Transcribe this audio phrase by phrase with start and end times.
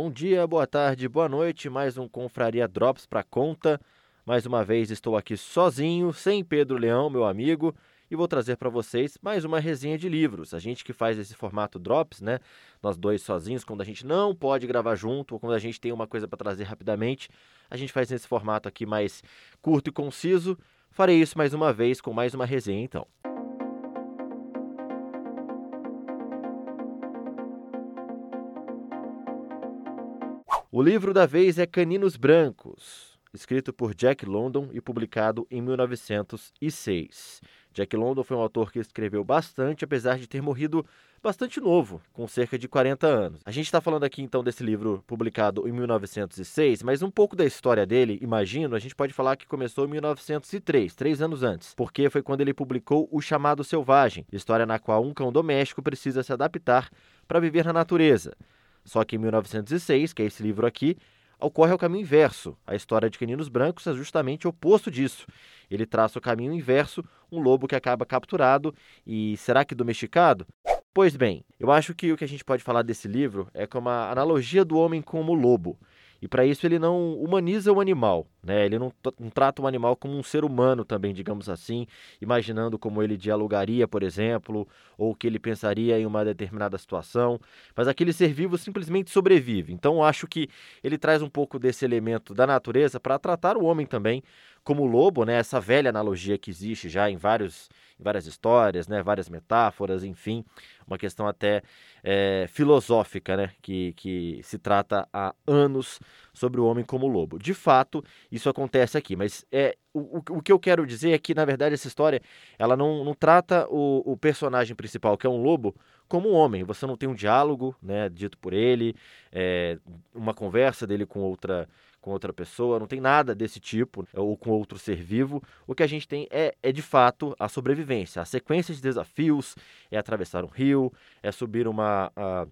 [0.00, 1.68] Bom dia, boa tarde, boa noite.
[1.68, 3.80] Mais um Confraria Drops para conta.
[4.24, 7.74] Mais uma vez estou aqui sozinho, sem Pedro Leão, meu amigo,
[8.08, 10.54] e vou trazer para vocês mais uma resenha de livros.
[10.54, 12.38] A gente que faz esse formato Drops, né?
[12.80, 15.90] Nós dois sozinhos, quando a gente não pode gravar junto ou quando a gente tem
[15.90, 17.28] uma coisa para trazer rapidamente,
[17.68, 19.20] a gente faz nesse formato aqui mais
[19.60, 20.56] curto e conciso.
[20.92, 23.04] Farei isso mais uma vez com mais uma resenha então.
[30.70, 37.40] O livro da vez é Caninos Brancos, escrito por Jack London e publicado em 1906.
[37.72, 40.84] Jack London foi um autor que escreveu bastante, apesar de ter morrido
[41.22, 43.40] bastante novo, com cerca de 40 anos.
[43.46, 47.46] A gente está falando aqui então desse livro publicado em 1906, mas um pouco da
[47.46, 52.10] história dele, imagino, a gente pode falar que começou em 1903, três anos antes, porque
[52.10, 56.30] foi quando ele publicou O Chamado Selvagem, história na qual um cão doméstico precisa se
[56.30, 56.90] adaptar
[57.26, 58.36] para viver na natureza.
[58.88, 60.96] Só que em 1906, que é esse livro aqui,
[61.38, 62.56] ocorre o caminho inverso.
[62.66, 65.26] A história de Caninos Brancos é justamente o oposto disso.
[65.70, 68.74] Ele traça o caminho inverso, um lobo que acaba capturado
[69.06, 70.46] e será que domesticado?
[70.94, 73.90] Pois bem, eu acho que o que a gente pode falar desse livro é como
[73.90, 75.78] a analogia do homem como lobo.
[76.20, 78.64] E para isso ele não humaniza o animal, né?
[78.66, 81.86] Ele não, não, trata o animal como um ser humano também, digamos assim,
[82.20, 84.66] imaginando como ele dialogaria, por exemplo,
[84.96, 87.40] ou que ele pensaria em uma determinada situação.
[87.76, 89.72] Mas aquele ser vivo simplesmente sobrevive.
[89.72, 90.48] Então acho que
[90.82, 94.22] ele traz um pouco desse elemento da natureza para tratar o homem também
[94.68, 95.38] como lobo, né?
[95.38, 100.44] Essa velha analogia que existe já em vários várias histórias, né, várias metáforas, enfim,
[100.86, 101.62] uma questão até
[102.04, 105.98] é, filosófica, né, que, que se trata há anos
[106.32, 107.40] sobre o homem como lobo.
[107.40, 111.34] De fato, isso acontece aqui, mas é o, o que eu quero dizer é que,
[111.34, 112.22] na verdade, essa história
[112.56, 115.74] ela não, não trata o, o personagem principal, que é um lobo,
[116.06, 116.62] como um homem.
[116.62, 118.94] Você não tem um diálogo, né, dito por ele,
[119.32, 119.76] é,
[120.14, 121.68] uma conversa dele com outra
[122.08, 125.42] com outra pessoa, não tem nada desse tipo, ou com outro ser vivo.
[125.66, 129.54] O que a gente tem é, é de fato a sobrevivência, a sequência de desafios,
[129.90, 130.90] é atravessar um rio,
[131.22, 132.46] é subir uma, a,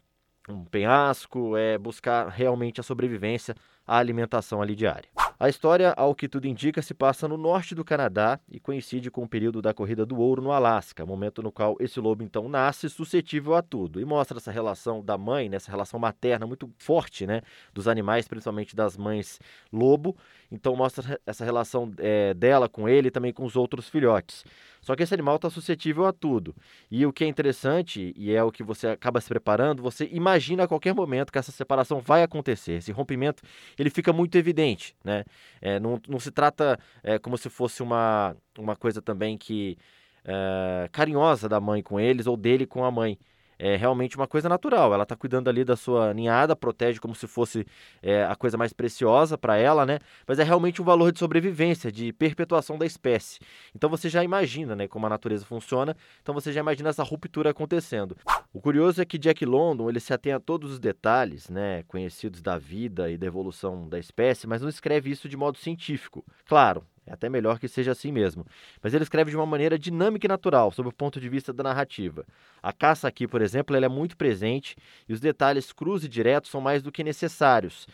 [0.49, 3.55] um penhasco, é buscar realmente a sobrevivência,
[3.87, 5.09] a alimentação ali diária.
[5.39, 9.23] A história, ao que tudo indica, se passa no norte do Canadá e coincide com
[9.23, 12.89] o período da corrida do ouro no Alasca, momento no qual esse lobo então nasce
[12.89, 14.01] suscetível a tudo.
[14.01, 17.43] E mostra essa relação da mãe, né, essa relação materna muito forte, né,
[17.75, 19.39] dos animais, principalmente das mães
[19.71, 20.17] lobo.
[20.51, 24.43] Então mostra essa relação é, dela com ele e também com os outros filhotes.
[24.87, 26.55] Só que esse animal está suscetível a tudo.
[26.89, 30.63] E o que é interessante, e é o que você acaba se preparando, você imagina
[30.63, 32.75] a qualquer momento que essa separação vai acontecer.
[32.75, 33.43] Esse rompimento
[33.77, 34.95] ele fica muito evidente.
[35.03, 35.25] Né?
[35.61, 39.77] É, não, não se trata é, como se fosse uma, uma coisa também que
[40.25, 43.19] é, carinhosa da mãe com eles ou dele com a mãe
[43.59, 44.93] é realmente uma coisa natural.
[44.93, 47.67] Ela está cuidando ali da sua ninhada, protege como se fosse
[48.03, 49.99] é, a coisa mais preciosa para ela, né?
[50.27, 53.41] Mas é realmente um valor de sobrevivência, de perpetuação da espécie.
[53.75, 55.97] Então você já imagina, né, como a natureza funciona.
[56.23, 58.17] Então você já imagina essa ruptura acontecendo.
[58.53, 62.43] O curioso é que Jack London ele se atém a todos os detalhes, né, conhecidos
[62.43, 66.25] da vida e da evolução da espécie, mas não escreve isso de modo científico.
[66.47, 68.45] Claro, é até melhor que seja assim mesmo.
[68.83, 71.63] Mas ele escreve de uma maneira dinâmica e natural, sob o ponto de vista da
[71.63, 72.25] narrativa.
[72.63, 74.77] A caça aqui, por exemplo, ela é muito presente
[75.09, 77.87] e os detalhes crus e diretos são mais do que necessários,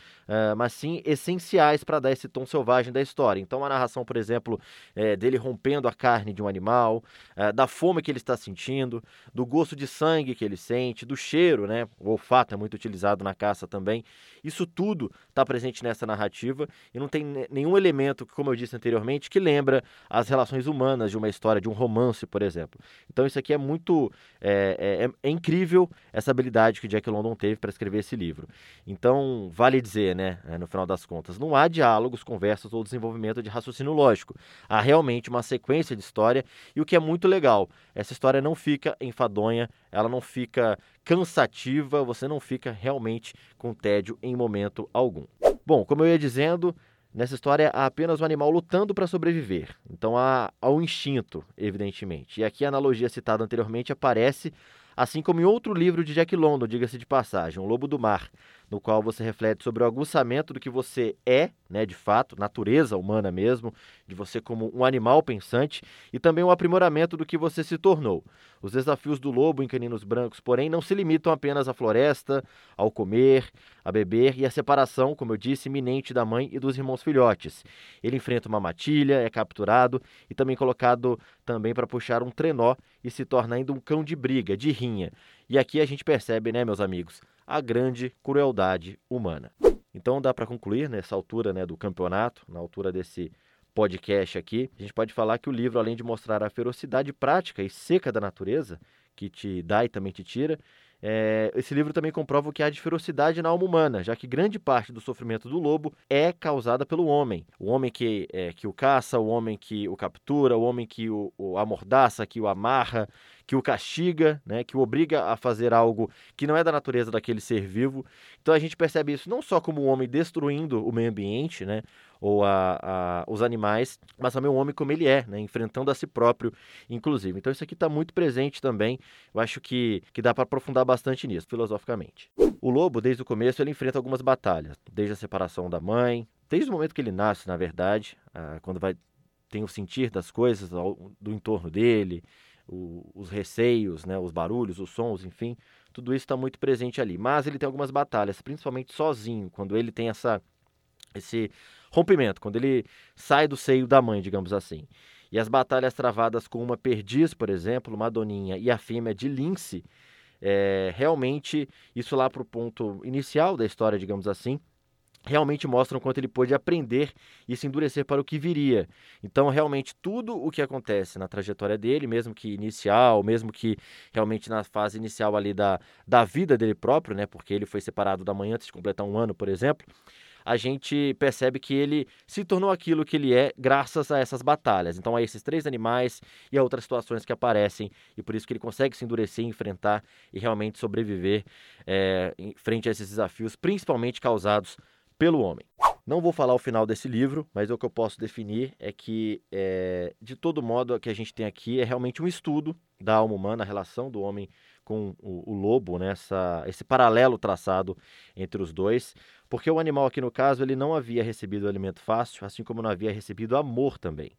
[0.56, 3.40] mas sim essenciais para dar esse tom selvagem da história.
[3.40, 4.58] Então, a narração, por exemplo,
[4.96, 7.04] é, dele rompendo a carne de um animal,
[7.54, 9.02] da fome que ele está sentindo,
[9.34, 11.86] do gosto de sangue que ele sente, do cheiro, né?
[11.98, 14.02] O olfato é muito utilizado na caça também.
[14.42, 19.01] Isso tudo está presente nessa narrativa e não tem nenhum elemento, como eu disse anteriormente,
[19.02, 22.80] anteriormente, que lembra as relações humanas de uma história, de um romance, por exemplo.
[23.10, 24.10] Então isso aqui é muito.
[24.40, 28.48] É, é, é incrível essa habilidade que Jack London teve para escrever esse livro.
[28.86, 33.42] Então, vale dizer, né, é, no final das contas, não há diálogos, conversas ou desenvolvimento
[33.42, 34.34] de raciocínio lógico.
[34.68, 38.54] Há realmente uma sequência de história e o que é muito legal, essa história não
[38.54, 45.24] fica enfadonha, ela não fica cansativa, você não fica realmente com tédio em momento algum.
[45.64, 46.74] Bom, como eu ia dizendo,
[47.14, 49.76] Nessa história há apenas um animal lutando para sobreviver.
[49.90, 52.40] Então há, há um instinto, evidentemente.
[52.40, 54.52] E aqui a analogia citada anteriormente aparece,
[54.96, 58.30] assim como em outro livro de Jack London, diga-se de passagem, O Lobo do Mar,
[58.72, 62.96] no qual você reflete sobre o aguçamento do que você é, né, de fato, natureza
[62.96, 63.74] humana mesmo,
[64.08, 68.24] de você como um animal pensante, e também o aprimoramento do que você se tornou.
[68.62, 72.42] Os desafios do lobo em Caninos Brancos, porém, não se limitam apenas à floresta,
[72.74, 73.50] ao comer,
[73.84, 77.62] a beber e à separação, como eu disse, iminente da mãe e dos irmãos filhotes.
[78.02, 83.10] Ele enfrenta uma matilha, é capturado e também colocado também para puxar um trenó e
[83.10, 85.12] se torna ainda um cão de briga, de rinha.
[85.46, 89.52] E aqui a gente percebe, né, meus amigos, a grande crueldade humana.
[89.94, 93.30] Então dá para concluir nessa altura né, do campeonato, na altura desse
[93.74, 97.62] podcast aqui, a gente pode falar que o livro, além de mostrar a ferocidade prática
[97.62, 98.78] e seca da natureza,
[99.16, 100.58] que te dá e também te tira,
[101.02, 104.26] é, esse livro também comprova o que há de ferocidade na alma humana, já que
[104.26, 107.44] grande parte do sofrimento do lobo é causada pelo homem.
[107.58, 111.10] O homem que, é, que o caça, o homem que o captura, o homem que
[111.10, 113.08] o, o amordaça, que o amarra,
[113.46, 117.10] que o castiga, né, que o obriga a fazer algo que não é da natureza
[117.10, 118.04] daquele ser vivo.
[118.40, 121.82] Então a gente percebe isso não só como o homem destruindo o meio ambiente, né,
[122.20, 125.94] ou a, a, os animais, mas também o homem como ele é, né, enfrentando a
[125.94, 126.52] si próprio,
[126.88, 127.38] inclusive.
[127.38, 128.98] Então isso aqui está muito presente também.
[129.34, 132.30] Eu acho que, que dá para aprofundar bastante nisso, filosoficamente.
[132.60, 136.70] O lobo, desde o começo, ele enfrenta algumas batalhas, desde a separação da mãe, desde
[136.70, 138.96] o momento que ele nasce, na verdade, ah, quando vai
[139.52, 142.24] tem o sentir das coisas do entorno dele,
[142.72, 145.56] o, os receios, né, os barulhos, os sons, enfim,
[145.92, 147.18] tudo isso está muito presente ali.
[147.18, 150.40] Mas ele tem algumas batalhas, principalmente sozinho, quando ele tem essa,
[151.14, 151.50] esse
[151.90, 152.84] rompimento, quando ele
[153.14, 154.88] sai do seio da mãe, digamos assim.
[155.30, 159.28] E as batalhas travadas com uma perdiz, por exemplo, uma doninha e a fêmea de
[159.28, 159.84] lince,
[160.40, 164.58] é, realmente, isso lá para o ponto inicial da história, digamos assim,
[165.24, 167.12] realmente mostram quanto ele pôde aprender
[167.48, 168.88] e se endurecer para o que viria.
[169.22, 173.76] Então, realmente, tudo o que acontece na trajetória dele, mesmo que inicial, mesmo que
[174.12, 178.24] realmente na fase inicial ali da, da vida dele próprio, né, porque ele foi separado
[178.24, 179.86] da mãe antes de completar um ano, por exemplo,
[180.44, 184.98] a gente percebe que ele se tornou aquilo que ele é graças a essas batalhas.
[184.98, 186.20] Então, a esses três animais
[186.50, 190.02] e a outras situações que aparecem, e por isso que ele consegue se endurecer, enfrentar
[190.32, 191.44] e realmente sobreviver
[191.86, 194.76] é, frente a esses desafios, principalmente causados
[195.22, 195.64] pelo homem.
[196.04, 199.40] Não vou falar o final desse livro, mas o que eu posso definir é que,
[199.52, 203.14] é, de todo modo, o que a gente tem aqui é realmente um estudo da
[203.14, 204.48] alma humana, a relação do homem
[204.84, 206.10] com o, o lobo, né?
[206.10, 207.96] Essa, esse paralelo traçado
[208.34, 209.14] entre os dois,
[209.48, 212.90] porque o animal aqui no caso ele não havia recebido alimento fácil, assim como não
[212.90, 214.32] havia recebido amor também.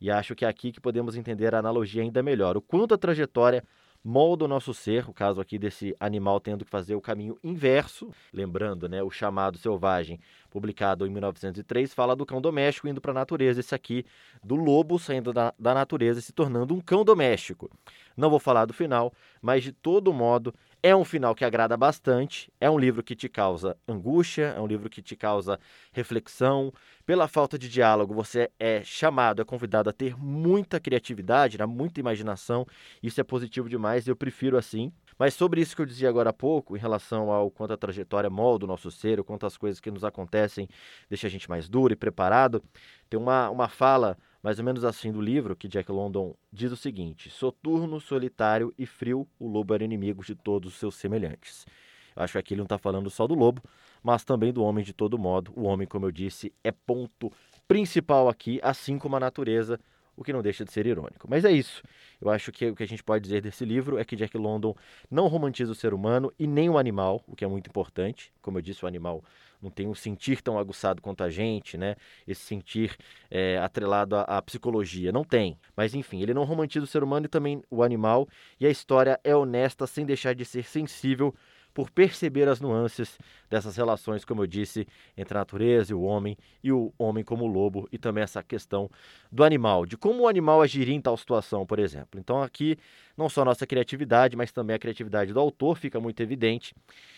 [0.00, 2.98] E acho que é aqui que podemos entender a analogia ainda melhor, o quanto a
[2.98, 3.62] trajetória
[4.04, 8.10] molda o nosso ser, o caso aqui desse animal tendo que fazer o caminho inverso,
[8.32, 10.20] lembrando, né, o chamado selvagem,
[10.50, 14.04] publicado em 1903, fala do cão doméstico indo para a natureza, esse aqui
[14.42, 17.70] do lobo saindo da, da natureza e se tornando um cão doméstico.
[18.14, 20.54] Não vou falar do final, mas de todo modo
[20.84, 22.52] é um final que agrada bastante.
[22.60, 25.58] É um livro que te causa angústia, é um livro que te causa
[25.90, 26.70] reflexão.
[27.06, 31.64] Pela falta de diálogo, você é chamado, é convidado a ter muita criatividade, né?
[31.64, 32.66] muita imaginação.
[33.02, 34.92] Isso é positivo demais, eu prefiro assim.
[35.18, 38.28] Mas sobre isso que eu dizia agora há pouco, em relação ao quanto a trajetória
[38.28, 40.68] molda o nosso ser, o quanto as coisas que nos acontecem
[41.08, 42.62] deixam a gente mais duro e preparado,
[43.08, 46.76] tem uma, uma fala mais ou menos assim do livro, que Jack London diz o
[46.76, 51.66] seguinte: Soturno, solitário e frio, o lobo era inimigo de todos os seus semelhantes.
[52.14, 53.62] Eu acho que aqui ele não está falando só do lobo,
[54.02, 55.50] mas também do homem de todo modo.
[55.56, 57.32] O homem, como eu disse, é ponto
[57.66, 59.80] principal aqui, assim como a natureza
[60.16, 61.26] o que não deixa de ser irônico.
[61.28, 61.82] Mas é isso.
[62.20, 64.74] Eu acho que o que a gente pode dizer desse livro é que Jack London
[65.10, 68.32] não romantiza o ser humano e nem o animal, o que é muito importante.
[68.40, 69.24] Como eu disse, o animal
[69.64, 71.96] não tem um sentir tão aguçado quanto a gente, né?
[72.28, 72.96] Esse sentir
[73.30, 75.10] é, atrelado à, à, psicologia.
[75.10, 75.58] Não tem.
[75.74, 78.28] Mas enfim, ele não romantiza o ser humano e também o animal.
[78.60, 81.34] E a história é honesta sem deixar de ser sensível
[81.74, 83.18] por perceber as nuances
[83.50, 87.46] dessas relações, como eu disse, entre a natureza e o homem, e o homem como
[87.46, 88.88] lobo, e também essa questão
[89.30, 92.20] do animal, de como o animal agiria em tal situação, por exemplo.
[92.20, 92.78] Então, aqui,
[93.16, 96.74] não só a nossa criatividade, mas também a criatividade do autor fica muito evidente,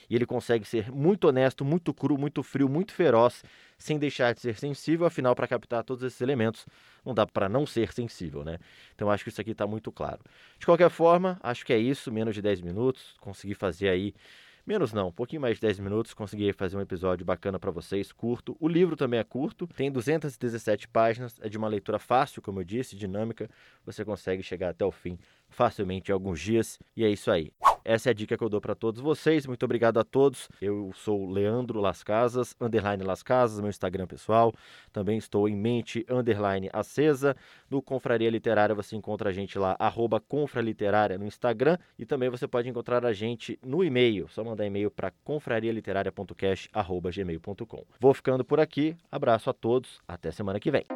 [0.08, 3.44] e ele consegue ser muito honesto, muito cru, muito frio, muito feroz,
[3.76, 6.64] sem deixar de ser sensível, afinal, para captar todos esses elementos,
[7.04, 8.58] não dá para não ser sensível, né?
[8.94, 10.20] Então, acho que isso aqui está muito claro.
[10.58, 14.14] De qualquer forma, acho que é isso, menos de 10 minutos, consegui fazer aí
[14.66, 18.10] Menos não, um pouquinho mais de 10 minutos, consegui fazer um episódio bacana para vocês,
[18.10, 18.56] curto.
[18.58, 22.64] O livro também é curto, tem 217 páginas, é de uma leitura fácil, como eu
[22.64, 23.48] disse, dinâmica.
[23.84, 25.16] Você consegue chegar até o fim
[25.48, 26.80] facilmente em alguns dias.
[26.96, 27.52] E é isso aí.
[27.86, 29.46] Essa é a dica que eu dou para todos vocês.
[29.46, 30.48] Muito obrigado a todos.
[30.60, 34.52] Eu sou Leandro Las Casas, underline Las Casas, meu Instagram pessoal.
[34.92, 37.36] Também estou em mente, underline acesa.
[37.70, 41.78] No Confraria Literária você encontra a gente lá, arroba Confraliterária no Instagram.
[41.96, 44.26] E também você pode encontrar a gente no e-mail.
[44.30, 47.84] Só mandar e-mail para confrarialiteraria.cast.gmail.com.
[48.00, 48.96] Vou ficando por aqui.
[49.12, 50.00] Abraço a todos.
[50.08, 50.95] Até semana que vem.